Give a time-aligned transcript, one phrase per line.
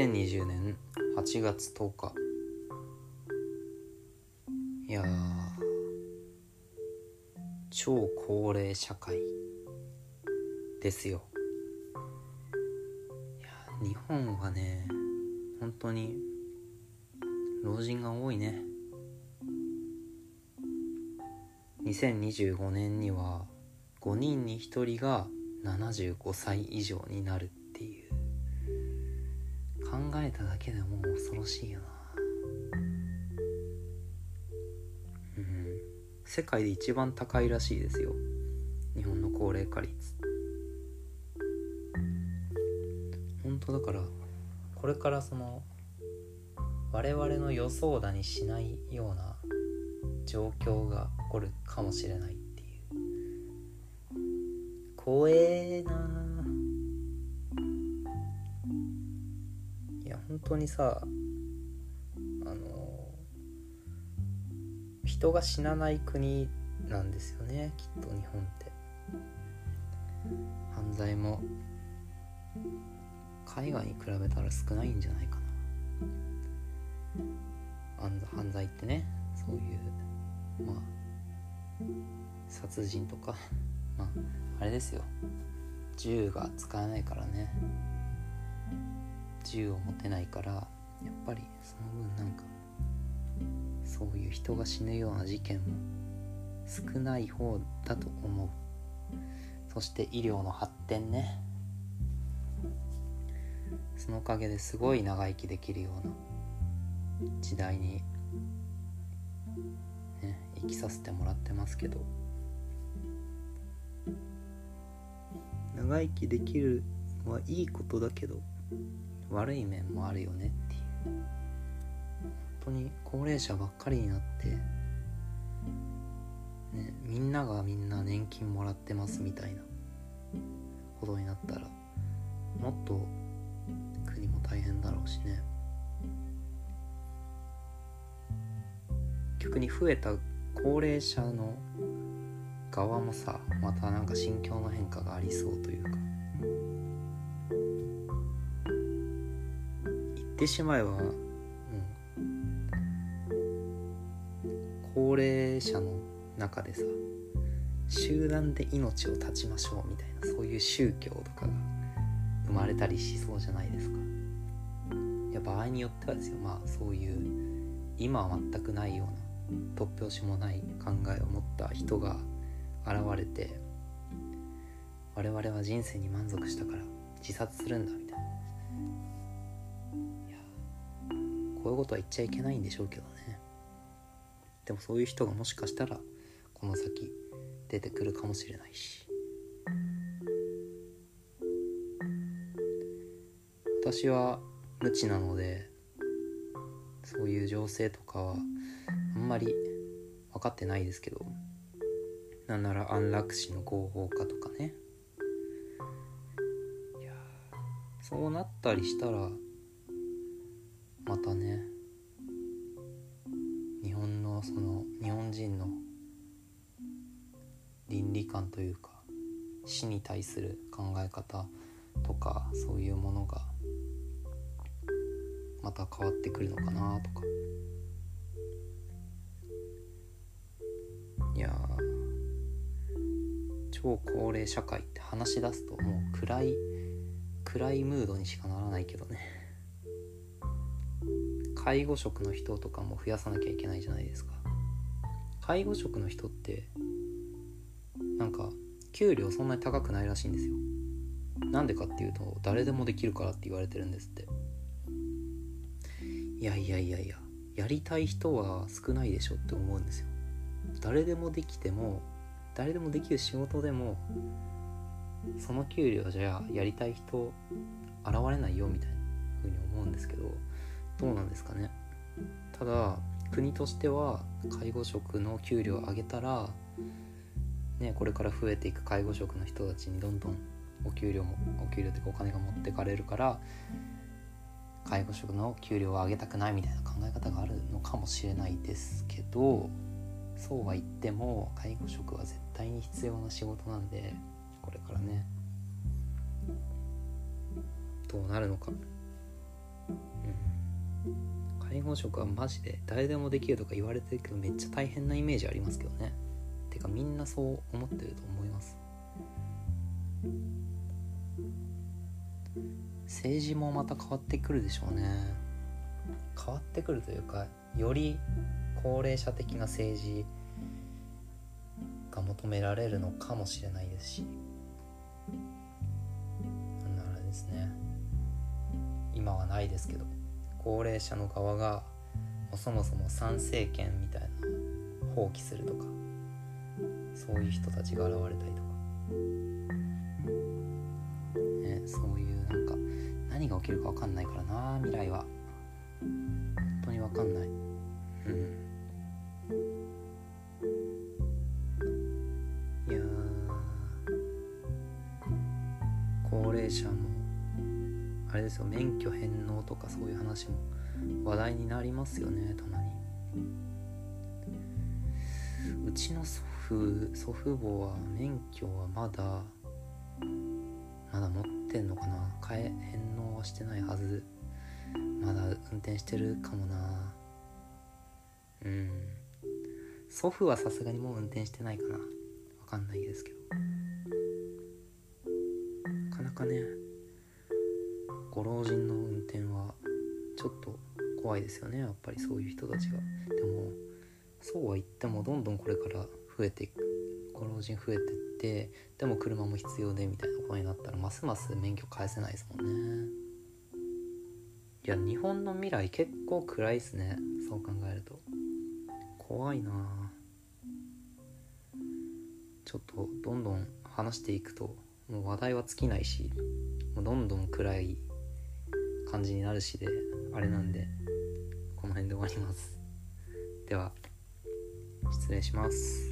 [0.00, 0.78] 2020年
[1.14, 2.14] 8月10日。
[4.88, 5.04] いや
[7.68, 9.18] 超高齢社会
[10.80, 11.22] ですよ。
[13.40, 13.50] いや
[13.86, 14.88] 日本はね
[15.60, 16.16] 本当に
[17.62, 18.62] 老人が多いね。
[21.84, 23.44] 2025年には
[24.00, 25.26] 5人に1人が
[25.62, 28.19] 75歳以上になるっていう。
[29.90, 31.86] 考えただけでもう恐ろしいよな。
[35.38, 35.80] うん。
[36.24, 38.12] 世界で一番高いらしいですよ。
[38.94, 40.14] 日本の高齢化率。
[43.42, 44.02] 本当だから
[44.76, 45.62] これからその
[46.92, 49.36] 我々の予想だにしないような
[50.24, 52.70] 状況が起こるかもしれないっていう。
[54.96, 56.29] 怖えな
[60.28, 62.66] 本当にさあの
[65.04, 66.48] 人が死なない国
[66.88, 68.70] なんですよねきっと日本って。
[70.74, 71.40] 犯罪も
[73.46, 75.40] 海外に比べたら少ないんじゃないかな。
[78.34, 79.04] 犯罪ってね
[79.34, 79.78] そういう
[80.66, 80.76] まあ
[82.48, 83.34] 殺人とか
[83.98, 84.08] まあ
[84.60, 85.02] あれですよ。
[85.96, 87.52] 銃が使えないからね。
[89.44, 90.66] 銃を持てないからやっ
[91.26, 92.44] ぱりその分なんか
[93.84, 95.66] そういう人が死ぬような事件も
[96.66, 98.48] 少ない方だと思う。
[99.72, 101.40] そして医療の発展ね。
[103.96, 108.02] そのおかげですごい長生きできるような時代に、
[110.22, 111.98] ね、生きさせてもらってますけど。
[115.76, 116.84] 長生きできる
[117.24, 118.36] のはいいことだけど
[119.30, 120.80] 悪い面もあるよねっていう。
[122.22, 122.32] 本
[122.64, 124.48] 当に高齢者ばっかりになって
[126.76, 129.62] ねみんながみんな年金もらってますみたいな
[131.00, 131.62] ことになったら
[132.60, 133.06] もっと
[134.12, 135.42] 国も大変だろうしね。
[139.38, 140.10] 逆に増えた
[140.62, 141.54] 高齢者の
[142.70, 145.90] 側もさまたなんか心境の変化がありそうというか。
[150.40, 150.94] ってしまえば、う
[152.18, 152.70] ん、
[154.94, 155.92] 高齢者の
[156.38, 156.80] 中でさ
[157.88, 161.52] 集団で命を絶ちましょうみたいなそういう宗教とかが
[162.46, 163.98] 生まれたりしそうじゃないですか。
[165.30, 166.38] いや場合によってはですよ。
[166.38, 169.06] まあそういう今は全くないよ
[169.50, 172.16] うな突拍子もない考えを持った人が
[172.86, 173.50] 現れて
[175.14, 176.78] 我々は人生に満足したから
[177.18, 177.99] 自殺するんだ。
[181.70, 183.38] こういうことは言っちゃいけないんでしょうけどね。
[184.64, 186.00] でもそういう人がもしかしたら
[186.52, 187.12] この先
[187.68, 189.06] 出てくるかもしれないし。
[193.84, 194.40] 私は
[194.80, 195.70] 無知なので
[197.04, 198.36] そういう情勢とかは
[199.14, 199.54] あんまり
[200.32, 201.24] 分かってないですけど
[202.48, 204.74] なんなら安楽死の合法化とかね。
[208.02, 209.28] そうなったりしたら
[211.10, 211.49] またね
[214.42, 215.68] その日本人の
[217.88, 218.90] 倫理観というか
[219.66, 221.46] 死に対する考え方
[222.02, 223.42] とかそういうものが
[225.62, 227.26] また変わってくるのかなとか。
[231.34, 231.54] いや
[233.70, 236.54] 超高齢社会って話し出すともう暗い
[237.44, 239.18] 暗いムードにしかならないけどね。
[241.62, 244.32] 介護職の人とかも増やさなきゃいけないじゃないですか。
[245.42, 246.68] 介護職の人って
[248.18, 248.48] なんか
[248.92, 250.54] 給料そんなに高くないらしいんですよ。
[251.50, 254.26] なんでかっていうと誰でもできるからって言われてるんですって。
[256.40, 257.16] いやいやいやいや
[257.56, 260.06] やりたい人は少ないでしょって思うんですよ。
[260.80, 262.00] 誰でもできても
[262.54, 263.98] 誰でもできる仕事でも
[265.38, 267.34] その給料じゃやりたい人
[268.06, 268.94] 現れないよみたいな
[269.42, 270.30] 風に思うんですけど
[271.00, 271.70] どうなんですかね。
[272.58, 272.96] ただ
[273.30, 274.20] 国としては
[274.58, 276.50] 介護職の給料を上げたら
[277.78, 280.36] ねこれから増えていく介護職の人たちにどんどん
[280.84, 281.34] お給料も
[281.66, 283.38] お給料っていうかお金が持ってかれるから
[284.84, 289.70] 介護職の給料を上げたくないみたいな考え方があるのかもしれないですけど
[290.36, 294.14] そうは言っても介護職は絶対に必要な仕事なんで
[294.62, 295.26] これからね
[298.08, 298.72] どうなるのか。
[298.72, 298.76] うん、
[301.60, 306.12] 介護職はマジで誰でもできるとか言われてるけどめっちゃ大変なイメージありますけどね。
[306.68, 308.76] てかみんなそう思ってると思います。
[313.04, 315.02] 政治もまた変わってくるでしょうね。
[316.36, 317.46] 変わってくるというか
[317.76, 318.18] より
[318.82, 320.24] 高齢者的な政治
[322.10, 324.24] が求められるのかもしれないですし。
[326.82, 327.70] なんならですね。
[329.14, 330.04] 今はないですけど。
[330.62, 331.82] 高齢者の側が
[332.56, 334.28] そもそも参政権みたいな
[335.14, 335.84] 放棄するとか
[337.14, 338.68] そういう人たちが現れたりとか、
[341.62, 342.74] ね、そういうなんか
[343.30, 345.24] 何が起きるか分かんないからな未来は。
[346.00, 347.48] 本当に分かんない。
[348.26, 348.70] うん。
[352.88, 352.98] いや
[356.28, 356.99] 高齢者も
[358.32, 360.58] あれですよ免許返納とかそういう話も
[361.24, 362.90] 話題になりますよねたまに。
[365.86, 369.42] うちの祖父祖父母は免許はまだ
[371.12, 374.22] まだ持ってんのかな返返納はしてないはず。
[375.20, 377.12] まだ運転してるかもな。
[378.64, 378.90] うん。
[380.08, 381.94] 祖父はさすがにもう運転してないかな。
[381.94, 382.00] わ
[382.66, 383.36] かんないですけど。
[386.10, 386.79] なかなかね
[388.30, 389.74] ご老人の運転は
[390.36, 390.78] ちょっと
[391.22, 391.80] 怖いですよね。
[391.80, 392.98] やっぱりそういう人たちが。
[393.34, 393.70] でも
[394.40, 396.06] そうは言ってもどんどんこれから
[396.38, 396.82] 増えていく
[397.34, 403.08] ご老人増えてってでも車も必要でみたいなことになったらますます免許返せないですもんね。
[404.82, 407.18] いや日本の未来結構暗いっすね。
[407.48, 408.18] そう考えると。
[409.18, 410.10] 怖いな。
[412.64, 414.76] ちょっとどんどん話していくと
[415.10, 416.30] もう話題は尽きないし
[416.94, 417.98] もうどんどん暗い
[419.10, 419.86] 感じになるしで
[420.32, 420.86] あれなんで
[421.76, 422.78] この辺で終わります。
[423.68, 423.92] では
[425.10, 426.09] 失礼します